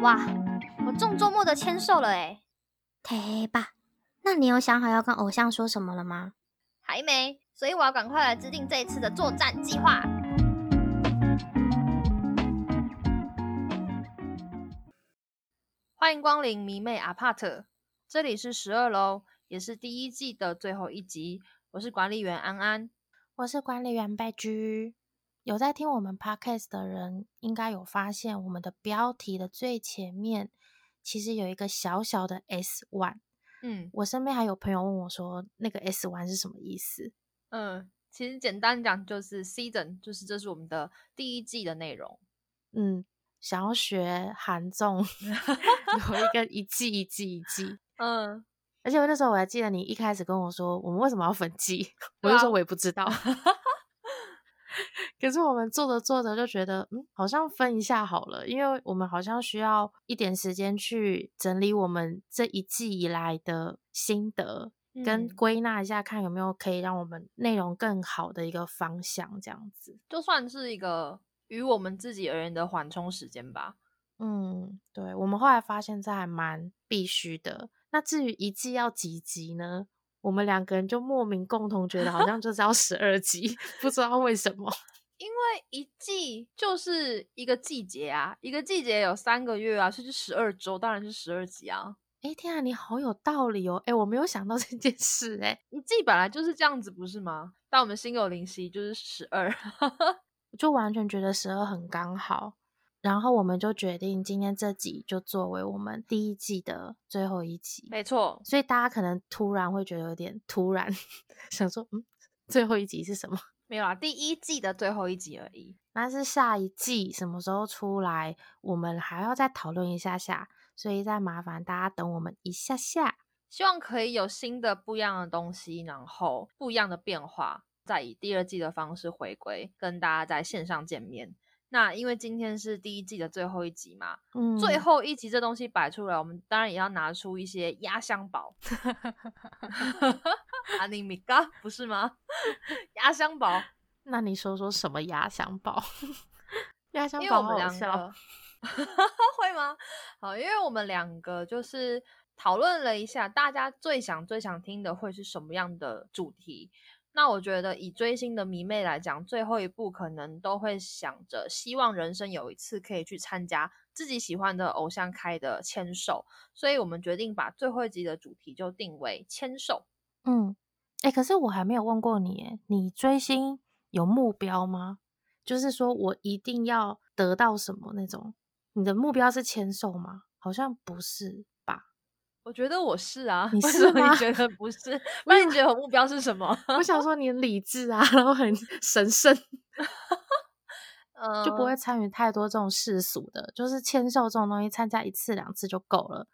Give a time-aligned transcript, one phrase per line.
[0.00, 0.16] 哇，
[0.86, 2.40] 我中周末的签售了哎！
[3.02, 3.72] 忒吧，
[4.22, 6.34] 那你有想好要跟偶像说什么了吗？
[6.80, 10.00] 还没，所以我要赶快来制定这一次的作战计划。
[15.96, 17.64] 欢迎光临迷妹阿帕特，
[18.08, 21.42] 这里是十二楼，也是第一季的最后一集。
[21.72, 22.88] 我是管理员安安，
[23.34, 24.94] 我是管理员贝居。
[25.48, 30.50] 有在听我们 podcast 的人，应该有发现我们的标题的最前面
[31.02, 33.20] 其实有一个小小的 S one。
[33.62, 37.12] 嗯，我身边还有朋友问我说，那个 S one 是什么意思？
[37.48, 42.20] 嗯，其实简单讲就是 season，就是这是我们的第一季的内容。
[42.72, 43.06] 嗯，
[43.40, 47.78] 想要学韩综， 有一个一季一季一季。
[47.96, 48.44] 嗯，
[48.82, 51.90] 而且我那时候我还记得你一开始跟我说，我们为什么要分季？
[52.20, 53.10] 我就说我也不知道。
[55.20, 64.70] 可是我们做着做着就觉得，嗯，好像分一下好了，因为我们好像需要一点时间去整理我们这一季以来的心得，
[65.04, 73.74] 跟归纳一下，看有没有可以让我们内容更好的一个方向，这样子，就算是一个于我们自己而言的缓冲时间吧。
[74.20, 77.70] 嗯，对，我们后来发现这还蛮必须的。
[77.90, 79.86] 那至于一季要几集呢？
[80.20, 84.68] 我们两个人就莫名共同觉得好像就是要十二集， 不知道为什么。
[85.18, 91.96] 因为一季就是一个季节啊，一个季节有三个月啊，所以就十二周，当然是十二集啊。
[92.22, 93.80] 哎，天啊，你好有道理哦！
[93.86, 97.52] 哎，我没有想到这件事，哎，一季本来就是这样子，不是吗？
[97.70, 99.48] 但我们心有灵犀，就是十二，
[100.58, 102.54] 就完全觉得十二很刚好。
[103.00, 108.42] 然后我们就决定今天这集就作为我们第一季的最后一集，没错。
[108.44, 110.92] 所以大家可能突然会觉得有点突然，
[111.50, 112.04] 想说，嗯，
[112.48, 113.38] 最后一集是什么？
[113.68, 115.76] 没有啊，第一季的最后一集而已。
[115.92, 123.16] 那是下一季什么时候出来，我们还要再讨论一下下，所以再麻烦大家等我们一下下。
[123.50, 131.34] 希望可以有新的不一样的东西，然后不一样的变化，再以第二季的方式回归，跟大家在线上见面。
[131.70, 138.54] 那因为今天是第一季的最后一集嘛，嗯，最后一集这东西摆出来，我们当然也要拿出一些压箱宝。
[140.80, 142.16] 阿尼米嘎不是吗？
[142.94, 143.62] 压箱宝，
[144.04, 145.82] 那你说说什么压箱宝？
[146.92, 148.12] 压箱宝我们两个，
[149.36, 149.76] 会吗？
[150.20, 152.02] 好，因为我们两个就是
[152.34, 156.70] 讨论了一下，大家最想最想听的会是什么样的主题。
[157.12, 166.24] 那我觉得以追星的迷妹来讲，最后一步可能都会想着，希望人生有一次可以去参加自己喜欢的偶像开的签售，
[166.54, 169.86] 所以我们决定把最后一集的主题就定为签售。
[170.24, 170.54] 嗯，
[171.02, 173.58] 哎，可是我还没有问过你，你追星
[173.90, 174.98] 有目标吗？
[175.44, 178.34] 就是说我一定要得到什么那种？
[178.74, 180.22] 你的目标是签售吗？
[180.38, 181.44] 好像不是？
[182.48, 184.10] 我觉得我是啊， 你是吗？
[184.10, 184.98] 你觉得不是？
[185.26, 186.56] 那你觉得我目标是什么？
[186.78, 188.50] 我想说你理智啊，然后很
[188.80, 189.36] 神圣，
[191.44, 196.26] 就不会参与太多这种世俗的，就是签售这种东西，参加一次两次就够了。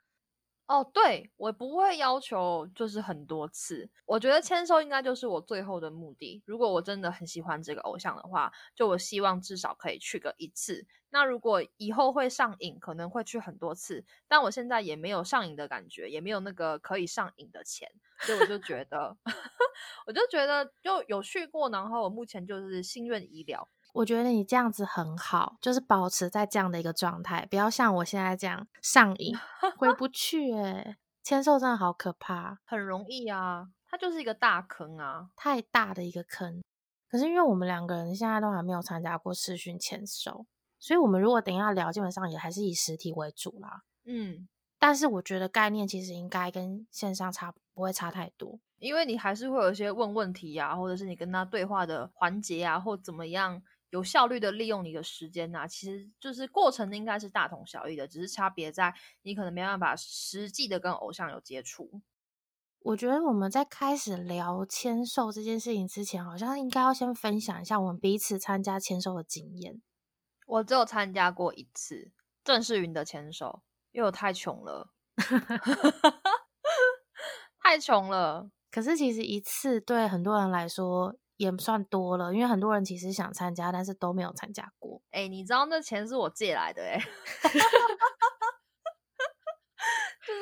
[0.75, 6.43] 哦，对我不会要求就是很多次，我觉得签收应该就是我最后的目的。
[6.45, 10.85] 如果我真的很喜欢这个偶像的话，就我希望至少可以去个一次。
[11.11, 17.89] 那如果以后会上瘾，可能会去很多次，但我现在也没有上瘾的感觉，也没有那个可以上瘾的钱，
[18.23, 19.17] 所以我就觉得，
[20.09, 23.69] 我就觉得就有去过，然后我目前就是心愿已了。
[23.95, 29.37] 我觉得你这样子很好，就是保持在这样的一个状态，不要像我现在这样上瘾
[29.79, 30.53] 回不去。
[30.59, 36.61] 哎，签售真的好可怕，很容易啊，它就是一个大坑啊，太大的一个坑。
[37.09, 40.45] 可是因为我们两个人现在都还没有参加过视讯签售，
[40.81, 43.85] 所以我们如果等一下聊，基本上也还是以实体为主啦。
[44.05, 44.49] 嗯，
[44.81, 53.63] 但是我觉得概念其实应该跟线上差不会差太多，因为你还是会有一些问问题呀，或者是你跟他对话的环节啊，或怎么样。
[53.95, 58.93] 有效率的利用你的时间呐，其实就是过程应该是大同小异的，只是差别在
[59.23, 62.03] 你可能没办法实际的跟偶像有接触。
[62.81, 69.81] 我觉得我们在开始聊签售这件事情之前，好像应该要先分享一下我们彼此参加签售的经验。
[70.45, 72.11] 我只有参加过一次
[72.43, 74.91] 郑世云的签售，因为我太穷了，
[77.63, 78.51] 太穷了。
[78.73, 81.15] 可是其实一次对很多人来说。
[81.37, 85.03] 也算多了，因为很多人其实想参加，但是都没有参加过。
[85.11, 86.99] 哎，你知道那钱是我借来的哎，
[90.27, 90.41] 就是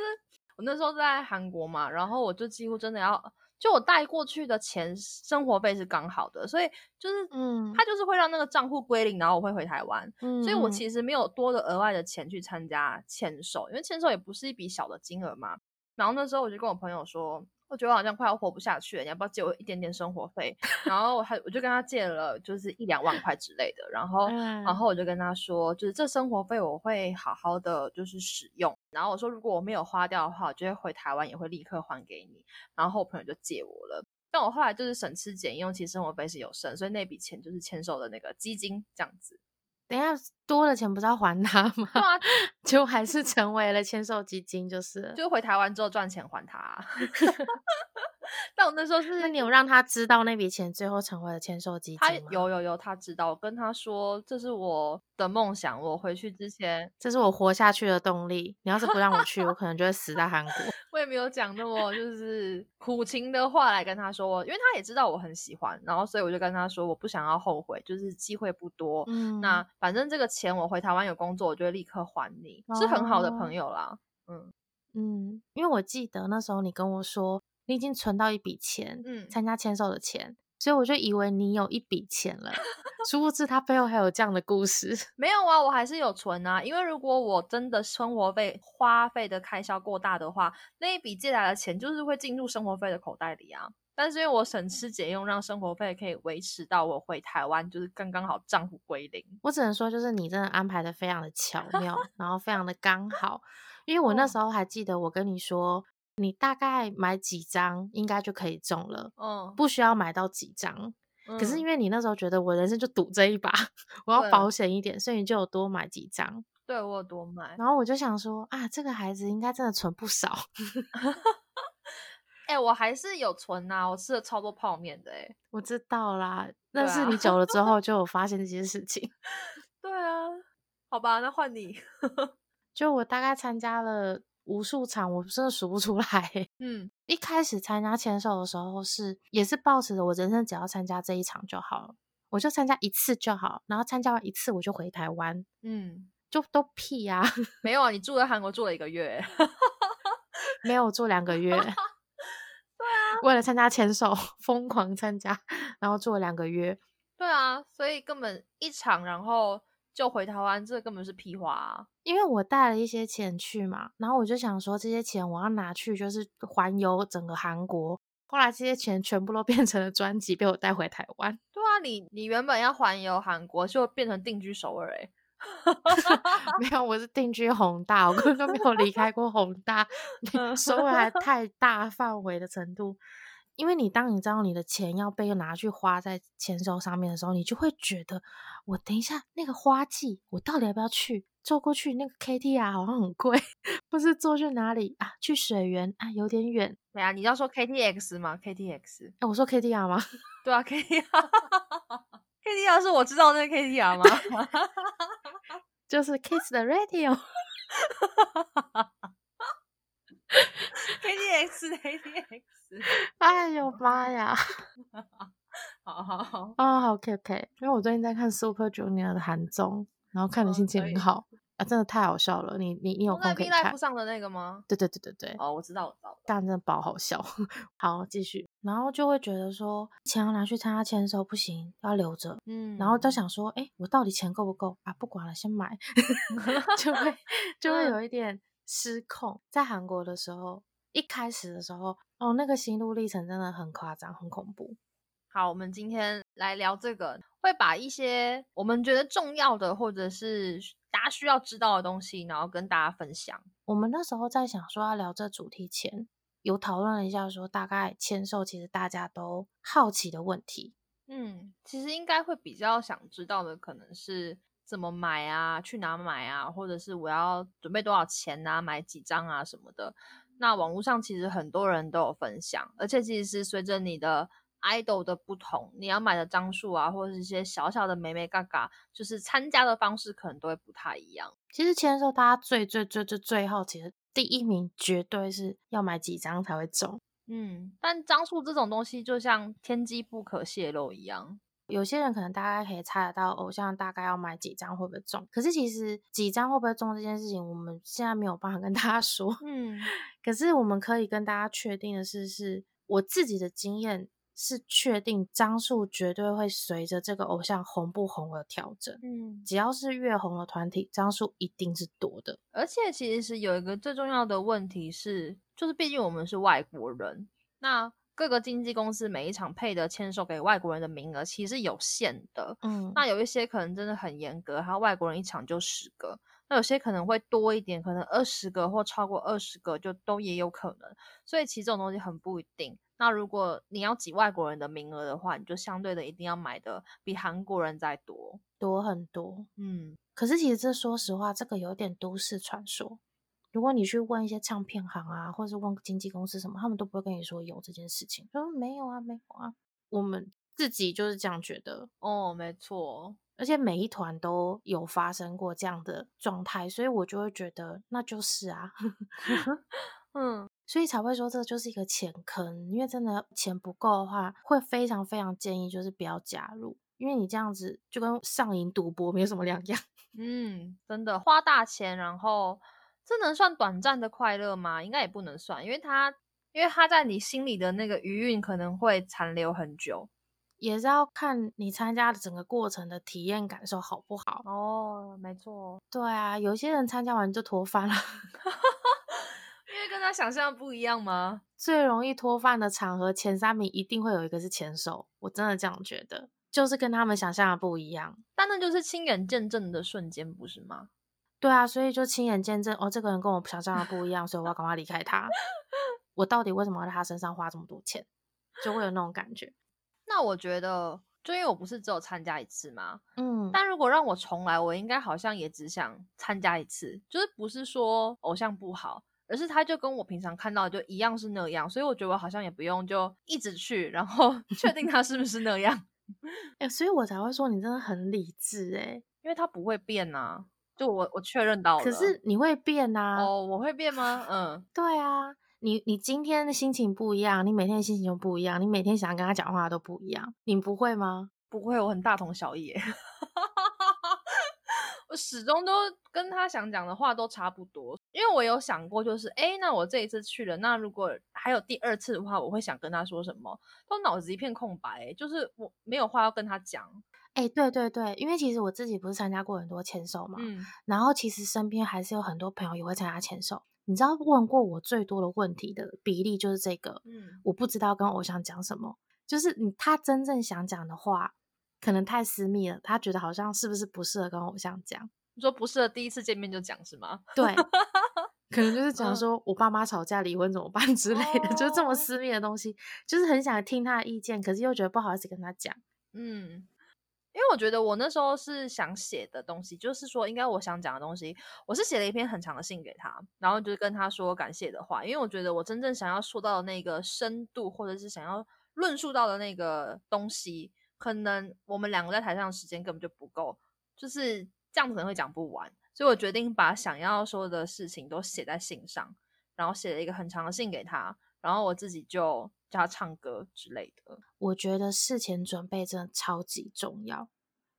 [0.56, 6.69] 我那时候在韩国嘛，然后我就几乎真的要就我带过去的钱生活费是刚好的，所以
[6.99, 15.59] 就是嗯他就是会让那个账户归零，然后我会回台湾，嗯，所以我嗯其实没有多的额外的钱去参加签售，因为签售也不是一笔小的金额嘛。
[15.95, 20.55] 然后那时候我就跟我朋友说，我觉得我好像快要活不下去了，你要不要借我一点点生活费？
[20.85, 23.89] 然后我还我就跟他借了，就是一两万块之类的。
[23.91, 28.79] 然后，嗯然后我就跟他说，就是这生活费我会好好的就是使用。
[28.91, 32.45] 然后我说，如果我没有花掉的话，我就会回台湾也会立刻还给你。
[32.77, 34.05] 然后我朋友就借我了。
[34.31, 39.41] 但我后来就是省吃俭用，其实生活费是有剩，所以那笔钱就是签售的那个基金这样子。
[39.88, 40.11] 等一下
[40.46, 41.88] 多的钱不是要还他吗？
[41.93, 42.19] 对啊，
[42.64, 45.12] 就还是成为了签售基金，就是。
[45.17, 46.84] 就回台湾之后赚钱还他啊。
[48.55, 52.33] 但我那时候是，那你有让他知道那笔钱最后成为了签售基他金他？
[52.33, 53.31] 有有有，他知道。
[53.31, 58.57] 我跟他说这是我的梦想，我回去之前这是我活下去的动力。
[58.63, 60.53] 你要是不让我去，我可能就会死在韩国。
[60.93, 69.05] 我也没有讲那么就是苦情的话来跟他说，因为他也知道我很喜欢，然后所以我就跟他说我不想要后悔，就是机会不多。
[69.09, 73.99] 嗯，那反正这个钱我回台湾有工作，我就会立刻还你，是很好的哦朋友啦。
[74.29, 74.53] 嗯
[74.95, 82.53] 嗯，因为我记得那时候你跟我说你已经存到一笔钱，嗯，参加签售的钱，所以我就以为你有一笔钱了，
[83.11, 84.97] 殊不知他背后还有这样的故事。
[85.17, 86.62] 没有啊，我还是有存啊。
[86.62, 93.69] 因为如果我真的生活费花费的开销过大的话，那一笔借来的钱就是会进入生活费的口袋里啊。
[93.94, 99.23] 但是因为我省吃俭用，让生活费可以维持到我回台湾，就是刚刚好账户归零。
[99.43, 103.43] 我只能说，就是你真的安排的非常的巧妙，然后非常的刚好。
[103.85, 105.85] 因为我那哦时候还记得我跟你说，
[106.23, 110.95] 你大概买几张应该就可以中了，嗯，不需要买到几张。
[111.25, 113.51] 可是因为为你那时候觉得我人生就赌这一把，
[114.07, 116.45] 我要保险一点，所以你就有多买几张。
[116.67, 120.31] 对我有多买，然后我就想说啊，这个孩子应该真的存不少。
[122.49, 129.11] 哎、我还是有存呐、我吃了超多泡面的哎、我知道啦，但是你久了之后就有发现这些事情。
[129.81, 130.29] 对啊，
[130.91, 131.79] 好吧，那换你。
[132.75, 136.50] 就我大概参加了无数场，我真的数不出来欸。
[136.59, 141.94] 嗯一开始参加签售的时候是也是抱持着我人生只要参加这一场就好了，
[142.31, 147.23] 我就参加一次就好，然后参加完一次我就回台湾，嗯，就都屁呀、
[147.62, 149.23] 没有啊，你住在韩国住了一个月，
[150.65, 151.50] 没有住两个月。
[151.50, 155.38] 对啊，为了参加签售疯狂参加，
[155.79, 156.79] 然后住了两个月。
[157.17, 159.61] 对啊，所以根本一场，然后
[159.95, 161.87] 就回台湾，这根本是屁话啊。
[162.02, 168.00] 因为我带了一些钱去嘛，然后我就想说这些钱我要拿去就是环游整个韩国。
[168.26, 171.38] 后来这些钱全部都 变成了专辑，被我带回台湾。
[171.52, 175.10] 对啊，你你原本要环游韩国，就变成定居首尔哎、
[176.58, 179.87] 没有，我是定居宏大，我根本就没有离开过宏大，
[180.56, 182.96] 首尔还太大范围的程度。
[183.56, 188.22] 因为你当你知道你的钱要被拿去花在签收上面的时候，你就会觉得，
[188.66, 191.26] 我等一下那个花季，我到底要不要去？
[191.43, 193.37] 坐过去那个 KTR 好像很贵，
[193.90, 195.14] 或是坐去哪里啊？
[195.20, 196.76] 去水源啊，有点远。
[196.93, 200.00] 对啊，你要说 KTX 吗？KTX，哎，我说 KTR 吗？
[200.44, 204.04] 对啊，KTR，KTR 是我知道那个 KTR 吗？
[205.88, 207.19] 就是 Kiss the Radio。
[211.02, 212.43] KTX，KTX，
[213.19, 214.34] 哎呦妈呀！
[215.84, 221.26] 好好好，啊、好 OK OK，因为我最近在看 Super Junior 的韩综，然后看的哦心情很好、
[221.58, 222.56] 啊，真的太好笑了。
[222.56, 223.76] 你你你有空可以看。
[223.76, 224.64] 上的那个吗？
[224.68, 226.18] 对对对对对，哦，我知道，我知道。
[226.25, 227.23] 但真的爆好笑。
[227.76, 232.38] 好，继续，然后就会觉得说钱要拿去参加签售不行，要留着。
[232.47, 234.95] 嗯然后就想说，哎，我到底钱够不够啊？
[234.99, 235.76] 不管了，先买，
[236.78, 237.14] 就会
[237.61, 238.40] 就会嗯有一点
[238.75, 239.43] 失控。
[239.50, 240.62] 在韩国的时候，
[240.93, 244.75] 一开始的时候，哦，那个心路历程真的很夸张，很恐怖。
[245.29, 250.59] 好，我们今天来聊这个，会把一些我们觉得重要的，或者是
[250.91, 253.38] 大家需要知道的东西，然后跟大家分享。
[253.67, 256.09] 我们那时候在想说要聊这主题前，
[256.41, 260.73] 有讨论了一下，说大概签售其实大家都好奇的问题。
[261.09, 269.95] 嗯，其实应该会比较想知道的，可能是怎么买啊，去哪买啊，或者是我要准备多少钱啊，买几张啊什么的。
[270.38, 274.28] 那网络上其实很多人都有分享，而且其实是随着你的
[274.62, 281.35] idol 的不同，你要买的张数啊，或者是一些小小的美美嘎嘎，就是参加的方式可能都会不太一样。
[281.50, 287.00] 其实签售大家最最最最最好奇的第一名，绝对是要买几张才会中。
[287.26, 291.38] 嗯，但张数这种东西就像天机不可泄露一样。
[291.73, 299.37] 有些人可能大概可以猜得到偶像大概要买几张会不会中，可是其实几张会不会中这件事情，我们现在没有办法跟大家 说。
[299.45, 299.81] 嗯
[300.23, 308.97] 可是我们可以跟大家确定的是，是我自己的经验是确定张数绝对会随着这个偶像红不红而调整。
[309.02, 312.38] 嗯，只要是越红的团体，张数一定是多的。
[312.52, 322.57] 而且其实有一个最重要的问题是，就是毕竟我们是外国人，那各个经纪公司每一场配的签售给外国人的名额其实有限的。
[322.62, 326.17] 嗯，那有一些可能真的很严格，他外国人一场就十个。
[326.49, 330.88] 那有些可能会多一点，可能二十个或超过二十个就都也有可能，
[331.25, 332.79] 所以其实这种东西很不一定。
[332.97, 339.45] 那如果你要挤外国人的名额的话，你就相对的一定要买的比韩国人再多多很多。
[339.57, 343.00] 嗯，可是其实这说实话，这个有点都市传说。
[343.52, 349.54] 如果你去问一些唱片行啊，或者是问经纪公司什么，他们都不会跟你说有这件事情，说没有啊，没有啊。
[349.90, 351.88] 我们自己就是这样觉得。
[352.00, 353.14] 哦，没错。
[353.37, 358.73] 而且每一团都有发生过这样的状态，所以我就会觉得那就是啊，
[360.14, 362.71] 嗯，所以才会说这就是一个钱坑。
[362.71, 369.80] 因为真的钱不够的话，会非常非常建议就是不要加入，因为你这样子就跟上瘾赌博没有什么两样。
[370.16, 372.61] 嗯，真的花大钱，然后
[373.04, 374.82] 这能算短暂的快乐吗？
[374.82, 376.14] 应该也不能算，因为他
[376.52, 380.09] 因为他在你心里的那个余韵可能会残留很久。
[380.59, 387.92] 也是要看你参加的整个过程的体验感受好不好哦，没错，对啊，有些人参加完就脱饭了，
[389.75, 391.42] 因为跟他想象不一样吗？
[391.56, 398.16] 最容易脱饭的场合前三名一定会有一个是前手，我真的这样觉得，就是跟他们想象的不一样。
[398.37, 400.90] 但那就是亲眼见证的瞬间，不是吗？
[401.42, 405.28] 对啊，所以就亲眼见证哦，这个人跟我想象的不一样，所以我要赶快离开他。
[406.14, 408.06] 我到底为什么要在他身上花这么多钱？
[408.62, 409.52] 就会有那种感觉。
[410.06, 425.87] 那我觉得，就因为我不是只有参加一次嘛，嗯，但如果让我重来，我应该好像也只想参加一次，就是不是说偶像不好，而是他就跟我平常看到的就一样是那样，所以我觉得我好像也不用就一直去，然后 确定他是不是那样，
[426.58, 430.44] 哎，所以我才会说你真的很理智哎，因为他不会变呐，
[430.83, 434.27] 就我我确认到了，可是你会变呐，哦，我会变吗？
[434.29, 435.33] 嗯，对啊。
[435.61, 441.31] 你你今天的心情不一样，你每天的心情就不一样，你每天想跟他讲话都不一样，你不会吗？
[441.49, 442.75] 不会，我很大同小异，
[445.09, 445.73] 我始终都
[446.11, 447.97] 跟他想讲的话都差不多。
[448.11, 453.57] 因为我有想过，就是哎，那我这一次去了，那如果还有第二次的话，我会想跟他说什么？
[453.89, 456.91] 都脑子一片空白，就是我没有话要跟他讲。
[457.35, 463.62] 哎，对对对，因为其实我自己不是参加过很多签售嘛，嗯，然后其实身边还是有很多朋友也会参加签售。
[463.85, 471.35] 你知道问过我最多的问题的比例就是这个，嗯，我不知道跟偶像讲什么，就是你他真正想讲的话，
[471.81, 475.11] 可能太私密了，他觉得好像是不是不适合跟偶像讲？
[475.35, 477.21] 你说不适合第一次见面就讲是吗？
[477.35, 477.55] 对，
[478.51, 485.75] 可能就是 讲说我爸妈吵架离婚怎么办之类的，就是这么私密的东西，就是很想听他的意见，可是又觉得不好意思跟他讲，
[486.12, 486.69] 嗯。
[487.35, 491.35] 因为我觉得我那时候是想写的东西，就是说应该我想讲的东西，
[491.67, 495.03] 我是写了一篇很长的信给他，然后就是跟他说感谢的话。
[495.03, 503.59] 因为我觉得我真正想要说到那个深度，或者是想要论述到的那个东西，可能我们两个在台上的时间根本就不够，
[503.97, 505.73] 就是这样子可能会讲不完。
[505.95, 509.15] 所以我决定把想要说的事情都写在信上，
[509.57, 512.51] 然后写了一个很长的信给他，然后我自己就。
[512.73, 517.29] 叫他唱歌之类的，我觉得事前准备真的超级重要，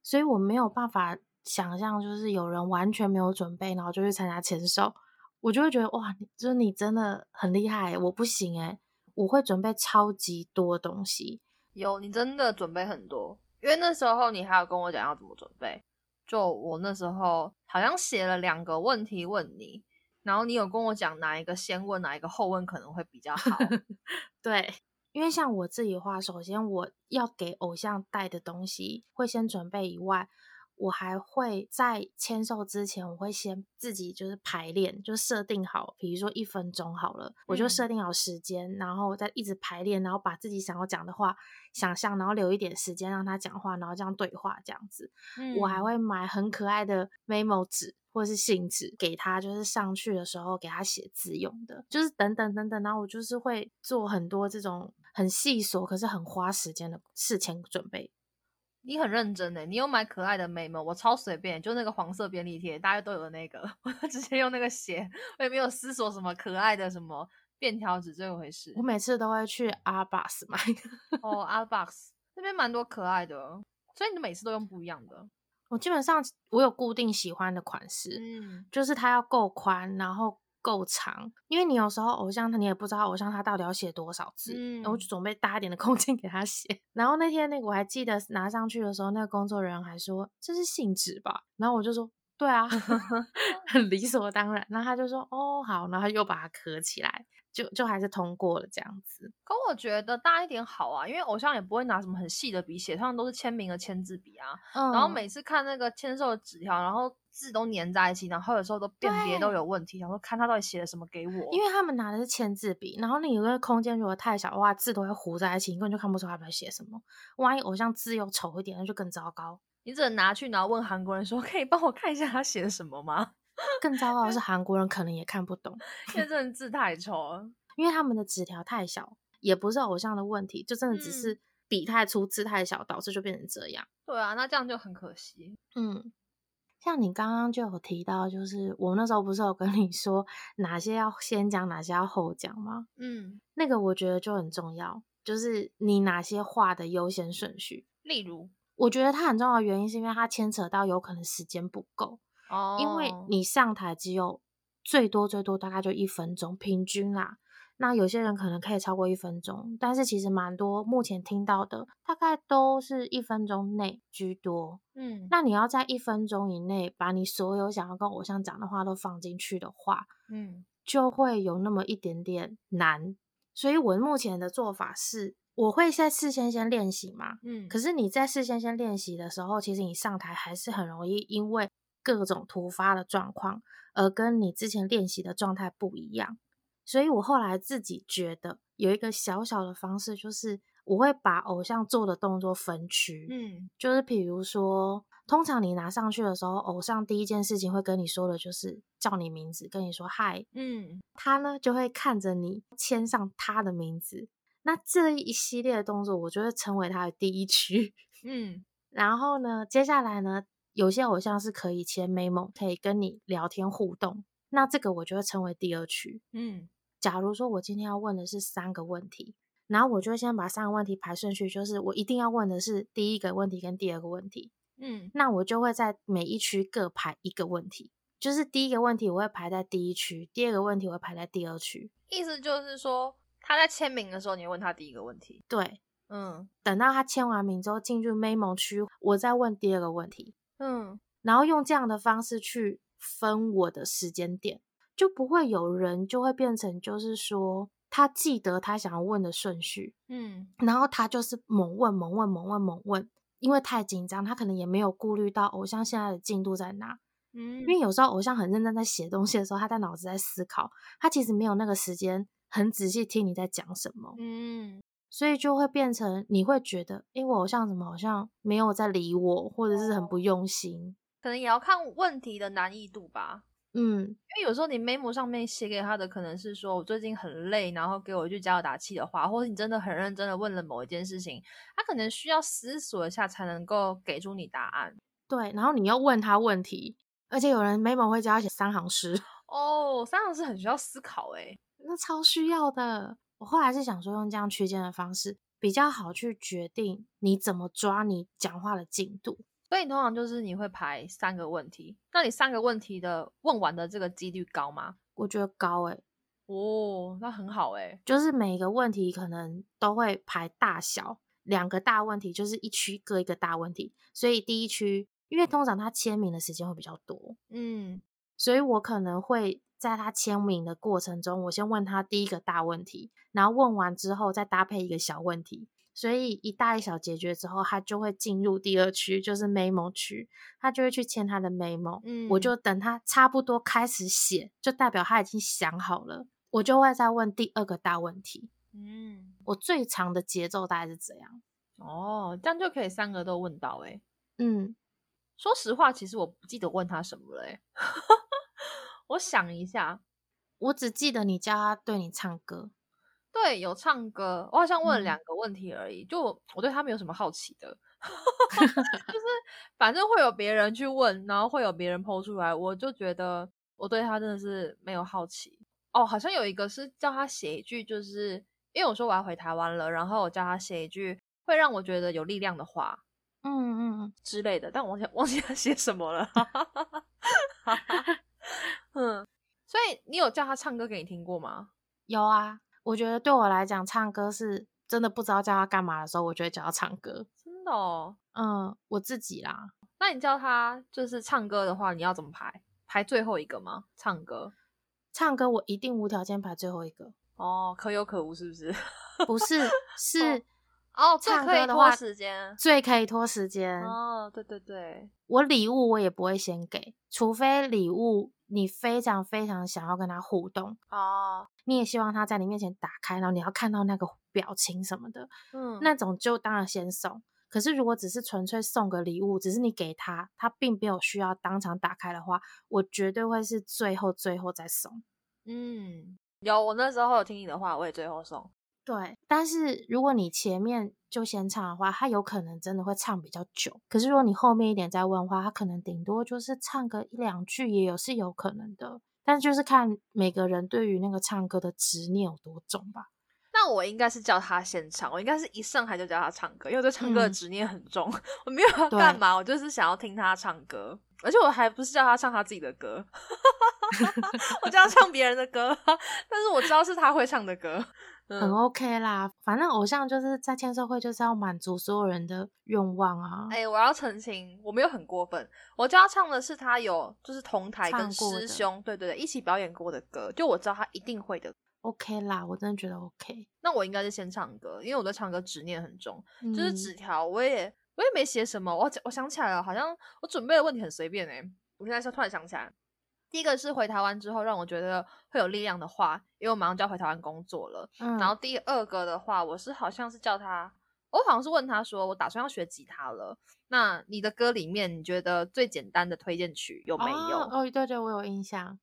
[0.03, 4.93] 所以我没有办法想象，就是有人完全没有准备，然后就去参加签售，
[5.39, 8.77] 我就会觉得哇，就是你真的很厉害，我不行诶
[9.15, 11.41] 我会准备超级多东西，
[11.73, 15.83] 有你真的准备很多，因为那时候你还有跟我讲要怎么准备，
[16.27, 19.83] 就我那时候好像写了两个问题问你。
[20.23, 23.57] 然后你有跟我讲哪一个先问，哪一个后问可能会比较好？
[24.41, 24.73] 对，
[25.11, 30.27] 因为像我自己的话，首先我要给偶像带的东西会先准备以外，
[30.83, 41.35] 我还会在签售之前，我会先自己就是排练，就设定好，比如说一分钟好了，我就设定好时间，然后再一直排练，然后把自己想要讲的话
[41.73, 45.11] 想象，然后留一点时间让他讲话，然后这样对话这样子。
[45.59, 47.95] 我还会买很可爱的 memo 纸。
[48.15, 52.83] 或者是信纸给他，就是上去的时候给他写字用的，就是等等等等。
[52.83, 58.11] 然后我就是会做很多这种很细琐，可是很花时间的事前准备。
[58.85, 60.81] 你很认真诶，你有买可爱的眉毛？
[60.81, 65.09] 我超随便，就那个黄色便利贴，大家都有那个， 我直接用那个写，
[65.39, 68.73] 我也没有思索什么可爱的什么便条纸这回事。
[68.75, 70.57] 我每次都会去阿 box 买。
[71.21, 73.35] 哦， 阿 box 那边蛮多可爱的，
[73.95, 75.27] 所以你每次都用不一样的。
[75.69, 86.81] 我基本上我有固定喜欢的款式，嗯，就是它要够宽，然后够长，因为你有时候偶像他你也不知道偶像他到底要写多少字，嗯我就准备大一点的空间给他写。
[86.93, 92.09] 然后那天那个我还记得拿上去的时候，那个工作人员还说这是信纸吧，然后我就说
[92.43, 92.67] 对啊，
[93.71, 94.65] 很理所当然。
[94.69, 99.31] 然后他就说哦好，然后又把它刻起来，就就还是通过了这样子。
[99.45, 104.47] 可我觉得大一点好啊，因为偶像也不会拿什么很细的笔写，通常都是签名的签字笔啊。
[104.73, 111.31] 嗯然后每次看那个签售的纸条，然后字都粘在一起，然后有时候都辨别都有问题，想说看他到底写了什么给我。
[111.53, 117.01] 因为他们拿的是签字笔，然后你那个空间如果太小的话，字都会糊在一起，你根本就看不出他在写什么。
[117.37, 119.61] 万一偶像字又丑一点，那就更糟糕。
[119.83, 123.33] 你只能拿去，然后问韩国人说：“可以帮我看一下他写的什么吗
[123.81, 125.77] 更糟糕的是， 韩国人可能也看不懂，？”
[126.15, 127.51] 因为真的字太丑了。
[127.75, 133.87] 因为他们的纸条太小，也不是偶像的问题，就真的只是笔太粗、字太小，导致就变成这样。
[134.05, 135.57] 对啊，那这样就很可惜。
[135.75, 136.13] 嗯，
[136.79, 140.25] 像你刚刚就有提到，就是我那时候不是有跟你说
[140.57, 142.87] 哪些要先讲，哪些要后讲吗？
[142.97, 147.87] 嗯，那个我觉得就很重要，就是你哪些话的优先顺序。
[148.03, 154.41] 例如我觉得它很重要的原因是因为它牵扯到有可能时间不够，哦，因为你上台只有
[154.83, 157.37] 最多最多大概就一分钟，平均啦。
[157.77, 164.79] 那有些人可能可以超过一分钟，但是其实蛮多目前听到的大概都是一分钟内居多。
[164.93, 173.17] 嗯，那你要在一分钟以内把你所有想要跟偶像讲的话都放进去的话，嗯就会有那么一点点难。
[173.55, 177.37] 所以我目前的做法是，我会在事先先练习嘛。
[177.43, 181.69] 嗯，可是你在事先先练习的时候，其实你上台还是很容易因为
[182.01, 183.61] 各种突发的状况，
[183.93, 186.37] 而跟你之前练习的状态不一样。
[186.85, 193.27] 所以我后来自己觉得有一个小小的方式，就是我会把偶像做的动作分区。
[193.29, 204.27] 嗯就是比如说，通常你拿上去的时候，偶像第一件事情会跟你说的就是叫你名字，跟你说嗨，嗯他呢就会看着你签上他的名字。
[204.63, 207.93] 那这一系列的动作，我就会称为他的第一区。
[208.25, 210.43] 嗯然后呢，接下来呢，
[210.73, 216.21] 有些偶像是可以签 memo，可以跟你聊天互动，那这个我就会称为第二区。
[216.31, 219.35] 嗯假如说我今天要问的是三个问题，
[219.67, 224.51] 然后我就会先把三个问题排顺序，就是我一定要问的是第一个问题跟第二个问题。
[224.77, 231.91] 嗯那我就会在每一区各排一个问题，就是第一个问题我会排在第一区，第二个问题我会排在第二区。
[232.09, 235.43] 意思就是说他在签名的时候，你会问他第一个问题。
[235.47, 235.79] 对，
[236.09, 244.61] 嗯等到他签完名之后进入 memo 区，我再问第二个问题，嗯然后用这样的方式去分我的时间点，
[244.95, 256.99] 就不会有人就会变成就是说他记得他想要问的顺序，嗯然后他就是猛问猛问猛问猛问，因为太紧张，他可能也没有顾虑到偶像现在的进度在哪。
[257.33, 270.95] 嗯，因为有时候偶像很认真在写东西的时候，他在脑子在思考，他其实没有那个时间很仔细听你在讲什么，嗯所以就会变成你会觉得，诶，我偶像怎么好像没有在理我，或者是很不用心。
[271.19, 273.41] 可能也要看问题的难易度吧。
[273.73, 281.41] 嗯，因为有时候你 memo 上面写给他的可能是说我最近很累，然后给我一句加油打气的话，或者你真的很认真的问了某一件事情，
[281.75, 284.95] 他可能需要思索一下才能够给出你答案。
[285.27, 285.51] 对。
[285.53, 286.95] 然后你又问他问题，
[287.29, 291.57] 而且有人 memo 会教他写三行诗， 哦，三行诗很需要思考诶。
[291.85, 293.17] 那超需要的。
[293.39, 299.39] 我后来是想说，用这样区间的方式比较好去决定你怎么抓你讲话的进度。
[299.67, 304.97] 所以通常就是你会排三个问题，那你三个问题的问完的这个几率高吗？
[305.15, 306.03] 我觉得高诶、
[306.45, 307.99] 哦，那很好诶。
[308.05, 317.99] 就是每个问题可能都会排大小，两个大问题就是一区各一个大问题，所以第一区，因为通常他签名的时间会比较多，嗯
[318.37, 330.29] 所以我可能会在他签名的过程中，我先问他第一个大问题，然后问完之后再搭配一个小问题，所以一大一小解决之后，他就会进入第二区，就是 memo 区，
[330.61, 338.49] 他就会去签他的 memo，嗯，我就等他差不多开始写，就代表他已经想好了，我就会再问第二个大问题。
[338.71, 341.41] 嗯我最长的节奏大概是这样。
[341.75, 344.01] 哦，这样就可以三个都问到诶。
[344.37, 344.73] 嗯，
[345.35, 347.59] 说实话，其实我不记得问他什么了诶。
[349.13, 349.99] 我想一下，
[350.59, 352.69] 我只记得你叫他对你唱歌。
[353.31, 357.75] 对，有唱歌，我好像问了嗯两个问题而已，就我我对他没有什么好奇的，
[358.51, 359.25] 就是
[359.77, 365.57] 反正会有别人去问，然后会有别人抛出来，我就觉得我对他真的是没有好奇。
[365.93, 372.99] 哦，好像有一个是叫他写一句，就是因为我说我要回台湾了，然后我叫他写一句会让我觉得有力量的话
[373.41, 376.29] 嗯嗯，之类的，但我忘记忘记他写什么了。
[378.93, 379.25] 嗯，
[379.65, 381.69] 所以你有叫他唱歌给你听过吗？
[382.05, 387.25] 有啊，我觉得对我来讲，唱歌是真的不知道叫他干嘛的时候，我就会叫他唱歌。
[387.43, 389.69] 真的哦，嗯，我自己啦。
[389.99, 392.61] 那你叫他就是唱歌的话，你要怎么排？
[392.85, 393.85] 排最后一个吗？
[393.95, 394.53] 唱歌，
[395.11, 397.13] 唱歌我一定无条件排最后一个。
[397.37, 398.75] 哦，可有可无是不是？
[399.25, 400.45] 不是， 是
[400.95, 403.83] 哦，唱歌的话时间最可以拖时间。
[403.83, 417.23] 哦，对对对，我礼物我也不会先给，除非礼物你非常非常想要跟他互动哦，你也希望他在你面前打开，然后你要看到那个表情什么的，嗯，那种就当然先送。
[417.49, 425.03] 可是，如果只是纯粹送个礼物，只是你给他，他并没有需要当场打开的话，我绝对会是最后最后再送。
[425.45, 428.49] 嗯，有，我那时候有听你的话，我也最后送。
[428.85, 433.79] 对，但是如果你前面就先唱的话，他有可能真的会唱比较久。
[433.87, 438.99] 可是如果你后面一点再问的话，他可能顶多就是唱个一两句，也有是有可能的。
[439.23, 443.07] 但就是看每个人对于那个唱歌的执念有多重吧。
[443.53, 448.11] 那我应该是叫他先唱，我应该是一上台就叫他唱歌，因为我对唱歌的执念很重。
[448.45, 453.05] 我没有要干嘛，我就是想要听他唱歌，而且我还不是叫他唱他自己的歌，
[454.65, 457.85] 我叫他唱别人的歌， 但是我知道是他会唱的歌，
[458.29, 459.31] 很 OK 啦。
[459.43, 463.47] 反正偶像就是在签售会就是要满足所有人的愿望啊。
[463.51, 471.53] 哎，我要澄清，我没有很过分，我叫他唱的是他有就是同台跟师兄对对对一起表演过的歌，就我知道他一定会的。
[471.81, 473.45] OK 啦，我真的觉得 OK。
[473.61, 476.23] 那我应该是先唱歌，因为我对唱歌执念很重。
[476.55, 478.73] 就是纸条，我也我也没写什么。
[478.73, 481.43] 我我想起来了，好像我准备的问题很随便哎。
[481.77, 482.71] 我现在是突然想起来，
[483.33, 487.89] 第一个是回台湾之后让我觉得会有力量的话，因为我马上就要回台湾工作了。
[487.99, 490.71] 嗯然后第二个的话，我是好像是叫他，
[491.09, 493.35] 我好像是问他说，我打算要学吉他了。
[493.69, 497.39] 那你的歌里面，你觉得最简单的推荐曲有没有？
[497.39, 498.77] 哦，对对，我有印象。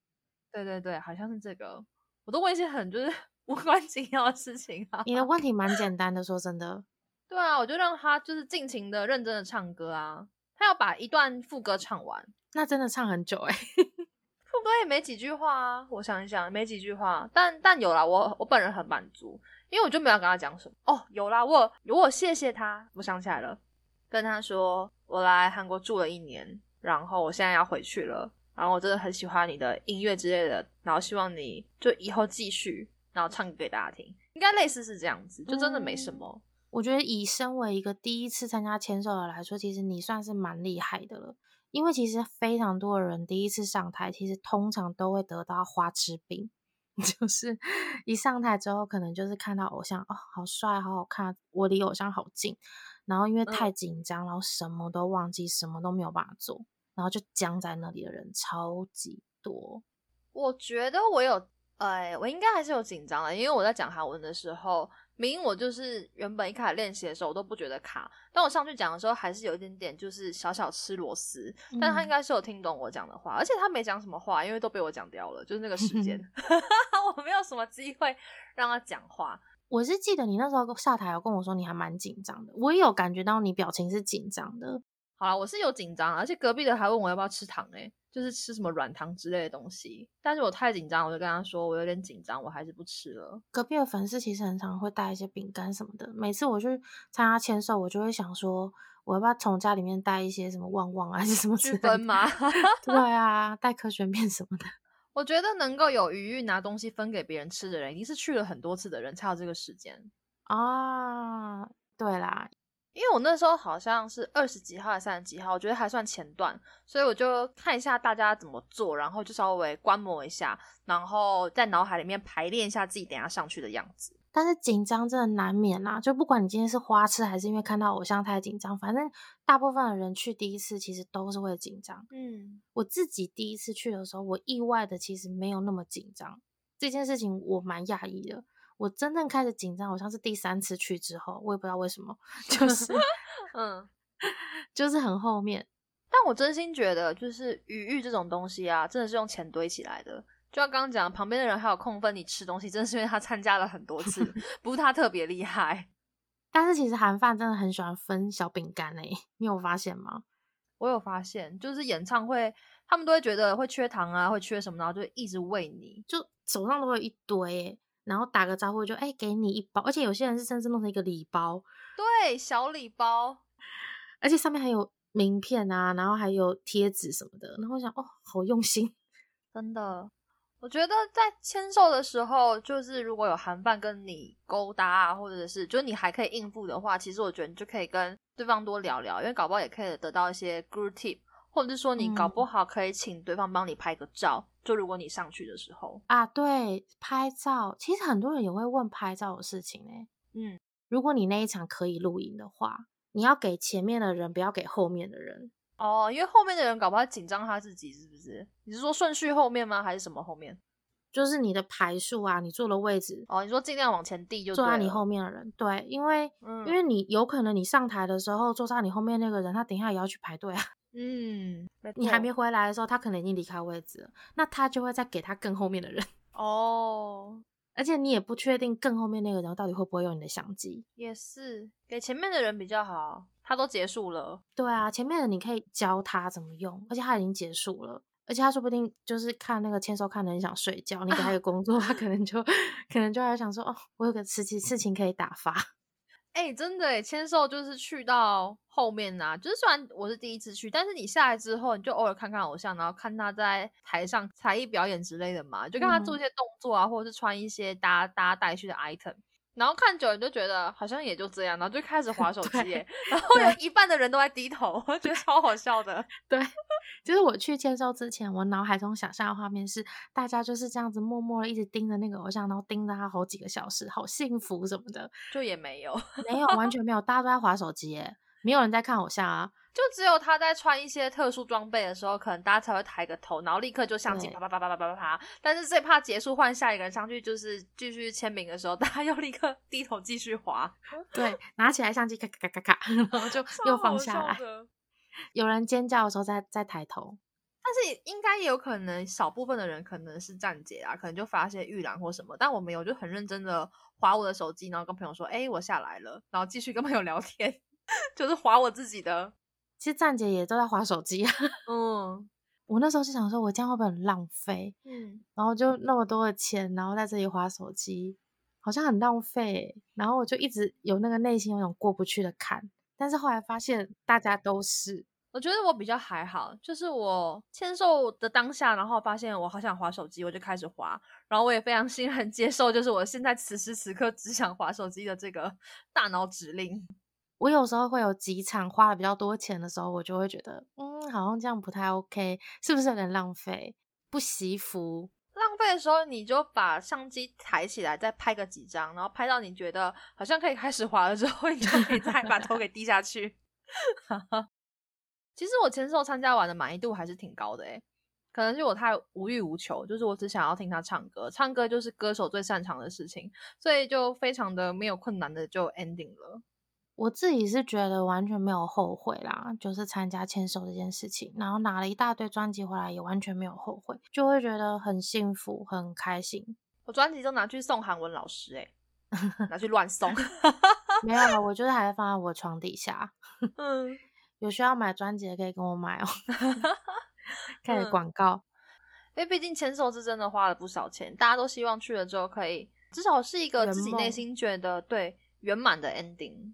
[0.51, 1.85] 对对对，好像是这个。
[2.25, 3.07] 我都问一些很就是
[3.47, 5.05] 无关紧要的事情啊。
[5.07, 6.83] 你的问题蛮简 单的，说真的。
[7.29, 10.27] 对啊，我就让他就是尽情的、认真的唱歌啊。
[10.57, 13.55] 他要把一段副歌唱完，那真的唱很久哎。
[13.55, 13.90] 副
[14.63, 17.29] 歌也没几句话啊，我想一想，没几句话。
[17.33, 20.75] 但但有啦，我我本人很满足，因为我就没有跟他讲什么。
[20.85, 23.59] 哦，有啦，我我谢谢他，我想起来了，
[24.09, 28.31] 跟他说我来韩国住了一年，然后我现在要回去了。
[28.53, 36.43] 然后我真的很喜欢你的音乐之类的，然后希望你就以后继续，然后唱歌给大家听，应该类似是这样子，就真的没什么。
[36.69, 41.35] 我觉得以身为一个第一次参加签售的来说，其实你算是蛮厉害的了，
[41.71, 46.51] 因为其实非常多的人第一次上台，其实通常都会得到花痴病，
[47.19, 47.59] 就是
[48.05, 52.57] 一上台之后，可能就是看到偶像哦，好帅，好好看，我离偶像好近，
[53.05, 56.65] 然后因为太紧张，然后什么都忘记，什么都没有办法做。
[56.93, 59.83] 然后就僵在那里的人超级多，
[60.33, 76.19] 我觉得我有，哎，我应该还是有紧张的，因为我在讲韩文的时候，明明我就是原本一开始练习的时候我都不觉得卡，但我上去讲的时候还是有一点点就是小小吃螺丝，但他应该是有听懂我讲的话，而且他没讲什么话，因为都被我讲掉了，就是那个时间，
[77.15, 78.17] 我没有什么机会
[78.55, 79.39] 让他讲话。
[79.69, 84.81] 我是记得你那时候下台有跟我说你还蛮紧张的，我也有感觉到你表情是紧张的。
[85.21, 90.09] 好了，我是有紧张，而且隔壁的还问我要不要吃糖，哎，就是吃什么软糖之类的东西。
[90.23, 93.43] 但是我太紧张，我就跟他说我有点紧张，我还是不吃了。
[93.51, 96.69] 隔壁的粉丝其实很常会带一些饼干什么的，每次我去
[97.11, 98.73] 参加签售，我就会想说，
[99.05, 102.25] 我要不要从家里面带一些什么旺旺还是什么去分吗？
[102.83, 104.65] 对啊，带科学面什么的。
[105.13, 110.11] 我觉得能够有余裕拿东西分给别人吃的人，一定是去了很多次的人才有这个时间
[110.45, 111.69] 啊。
[111.99, 112.49] 对啦。
[112.93, 124.17] 因为我那时候好像是二十几号还是三十几号，我觉得还算前段，所以我就看一下大家怎么做，然后就稍微观摩一下，然后在脑海里面排练一下自己等下上去的样子。
[124.33, 129.11] 但是紧张真的难免啦，就不管你今天是花痴还是因为看到偶像太紧张，反正
[129.45, 132.07] 大部分的人去第一次其实都是会紧张。
[132.13, 136.41] 嗯，我自己第一次去的时候，我意外的其实没有那么紧张，
[136.79, 138.45] 这件事情我蛮讶异的。
[138.81, 142.17] 我真正开始紧张，好像是第三次去之后，我也不知道为什么，
[142.49, 142.91] 就 是，
[143.53, 143.87] 嗯，
[144.73, 145.67] 就是很后面。
[146.09, 150.25] 但我真心觉得，就是余裕这种东西啊，真的是用钱堆起来的。
[150.51, 154.25] 就像刚刚讲，旁边的人还有空分你吃东西，真的是因为他参加了很多次，
[154.63, 155.91] 不是他特别厉害。
[156.51, 160.23] 但是其实韩范真的很喜欢分小饼干诶，你有发现吗？
[160.79, 162.55] 我有发现，就是演唱会，
[162.87, 167.79] 他们都会觉得会缺糖啊，会缺什么，然后就一直喂你，就手上都会一堆。
[168.05, 171.63] 然后打个招呼就哎给你一包，而且有些人是甚至弄成一个礼包，
[171.97, 173.39] 对，小礼包，
[174.21, 177.57] 而且上面还有名片啊，然后还有贴纸什么的。
[177.59, 178.95] 然后我想哦，好用心，
[179.53, 180.11] 真的。
[180.61, 205.51] 我觉得在签售的时候，就是如果有韩范跟你勾搭啊，或者是就是你还可以应付的话，其实我觉得你就可以跟对方多聊聊，因为搞不好也可以得到一些 good tip，或者是说你搞不好可以请对方帮你拍个照，就如果你上去的时候啊，对，拍照，其实很多人也会问拍照的事情哎，嗯，如果你那一场可以录影的话，你要给前面的人，不要给后面的人。
[205.79, 208.47] 哦，因为后面的人搞不好紧张他自己，是不是？
[208.65, 209.83] 你是说顺序后面吗？
[209.83, 210.61] 还是什么后面？
[211.11, 213.43] 就是你的排数啊，你坐的位置哦。
[213.43, 215.51] 你说尽量往前递，就坐在你后面的人。
[215.57, 216.31] 对，因为
[216.67, 220.63] 因为你有可能你上台的时候坐在你后面那个人，他等一下也要去排队啊。
[220.93, 226.05] 嗯，你还没回来的时候，他可能已经离开位置了，那他就会再给他更后面的人。
[226.33, 227.43] 哦，
[227.75, 230.85] 而且你也不确定更后面那个人到底会不会用你的相机。
[230.95, 233.27] 也是，给前面的人比较好。
[233.43, 242.41] 他都结束了，对啊，前面的你可以教他怎么用，而且他已经结束了，而且他说不定就是看那个签收看的很想睡觉，你给他一个工作，他可能就
[242.93, 245.53] 可能就还想说哦，我有个事情事情可以打发。
[246.33, 259.15] 哎，真的哎，签售就是去到后面呐，就是虽然我是第一次去，但是你下来之后，你就偶尔看看偶像，然后看他在台上才艺表演之类的嘛，就看他做一些动作啊，或者是穿一些大家大家带去的 item。
[259.55, 262.59] 然后看久了就觉得好像也就这样，然后就开始划手机，
[263.11, 266.03] 然后有一半的人都在低头，我觉得超好笑的。
[266.29, 266.39] 对，
[267.05, 275.95] 就是我去签售之前，我脑海中想象的画面是大家就是这样子默默的一直盯着那个偶像，然后盯着他好几个小时，好幸福什么的，就也没有，
[276.29, 279.51] 没有，完全没有，大家都在划手机，耶，没有人在看偶像啊。
[279.73, 285.21] 就只有他在穿一些特殊装备的时候，可能大家才会抬个头，然后立刻就相机啪啪啪啪啪啪啪啪。
[285.41, 290.69] 但是最怕结束换下一个人上去，就是继续签名的时候，大家又立刻低头继续滑。
[291.13, 294.37] 对，拿起来相机咔咔咔咔咔，然后就 又放下来。
[295.33, 297.19] 有人尖叫的时候再再抬头。
[297.63, 302.37] 但是应该也有可能少部分的人可能是站姐啊，可能就发些预览或什么。
[302.37, 307.61] 但我没有，就很认真的划我的手机，然后跟朋友说：“哎，我下来了。”然后继续跟朋友聊天，
[308.17, 309.35] 就是划我自己的。
[309.79, 311.33] 其实站姐也都在划手机啊。
[311.69, 312.29] 嗯，
[312.67, 314.75] 我那时候是想说，我这样会不会很浪费？
[314.85, 318.19] 嗯，然后就那么多的钱，然后在这里划手机，
[318.61, 319.77] 好像很浪费。
[319.95, 322.69] 然后我就一直有那个内心有种过不去的坎。
[322.97, 331.01] 但是后来发现大家都是，我觉得我比较还好，就是我签售的当下，然后发现我好想划手机，我就开始划。
[331.29, 335.55] 然后我也非常 欣然接受，就是我现在此时此刻只想划手机的这个
[335.93, 336.87] 大脑指令。
[337.39, 343.75] 我有时候会有几场花了比较多钱的时候，我就会觉得，嗯，好像这样不太 OK，是不是有点浪费？
[344.11, 345.09] 不惜福。
[345.35, 353.39] 浪费的时候，你就把相机抬起来，再拍个几张，然后拍到你觉得好像可以开始滑了之后，你就可以再把头给 低下去。
[355.35, 357.83] 其实我前首参加完的满意度还是挺高的诶
[358.33, 366.41] 可能是我太无欲无求，就是我只想要听他唱歌，唱歌就是歌手最擅长的事情，所以就非常的没有困难的就 ending 了。
[366.95, 376.57] 我自己是觉得完全没有后悔啦，就是参加签售这件事情，然后拿了一大堆专辑回来，也完全没有后悔，就会觉得很幸福、很开心。
[376.85, 378.71] 我专辑都拿去送韩文老师，诶
[379.49, 380.13] 拿去乱送。
[381.03, 383.13] 没有了，我就是还是放在我床底下。
[383.57, 383.99] 嗯，
[384.41, 386.07] 有需要买专辑的可以跟我买哦。
[387.63, 388.43] 开始广告，
[389.15, 396.53] 因为毕竟签售是真的花了不少钱，大家都希望去了之后可以至少是一个自己内心觉得对圆满的 ending。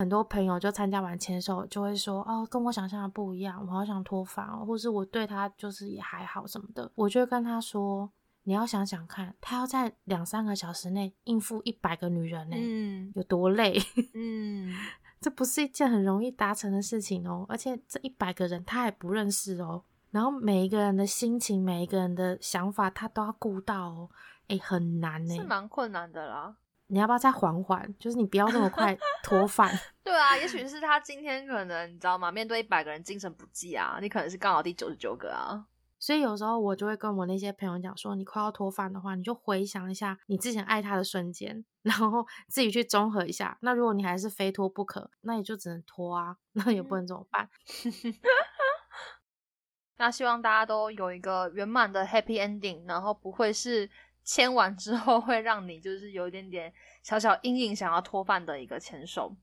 [0.00, 6.90] 很多朋友就参加完签售，就会说哦，跟我想象的不一样，我好想脱发哦，或是我对他就是也还好什么的。
[6.96, 13.80] 我就跟他说，你要想想看，他要在两三个小时内应付一百个女人呢，嗯，有多累？
[14.14, 14.74] 嗯，
[15.24, 17.46] 这不是一件很容易达成的事情哦。
[17.48, 24.10] 而且这一百个人他还不认识哦，然后每一个人的心情、每一个人的想法，他都要顾到哦，
[24.48, 26.54] 哎，很难呢，是蛮困难的啦。
[26.88, 27.94] 你要不要再缓缓？
[27.98, 29.74] 就是你不要那么快 脱饭。
[30.02, 32.30] 对啊，也许是他今天可能你知道吗？
[32.30, 35.64] 面对一百个人精神不济啊，你可能是刚好第九十九个啊。
[36.04, 43.56] 所以有时候我就会跟我那些朋友讲说，你快要脱饭的话，你就回想一下你之前爱他的瞬间，然后 自己去综合一下。
[43.62, 47.48] 那如果你还是非脱不可，那也就只能脱啊，那也不能怎么办。
[49.96, 53.88] 那希望大家都有一个圆满的 happy ending，然后不会是。
[54.26, 59.36] 签完之后会让你就是有一点点小小阴影，想要脱饭的一个签售，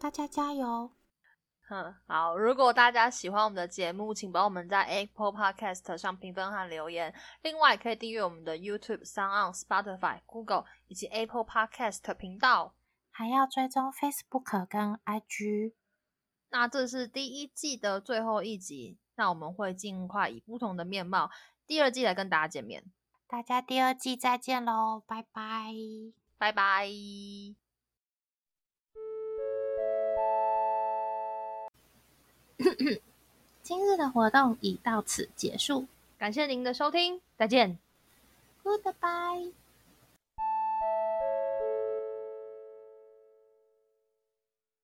[0.00, 0.90] 大家加油！
[1.74, 7.14] 嗯，好，如果大家喜欢我们的节目，请帮我们在 Apple Podcast 上评分和留言。
[7.40, 12.74] 另外，可以订阅我们的 YouTube、Sound、Spotify、Google 以及 Apple Podcast 频道，
[13.10, 15.72] 还要追踪 Facebook 跟 IG。
[16.50, 21.30] 那这是第一季的最后一集，那我们会尽快以不同的面貌，
[21.66, 22.84] 第二季来跟大家见面。
[23.26, 25.72] 大家第二季再见喽，拜拜，
[26.36, 27.61] 拜拜。
[33.62, 35.86] 今日的活动已到此结束，
[36.18, 37.78] 感谢您的收听，再见。
[38.64, 39.61] Goodbye。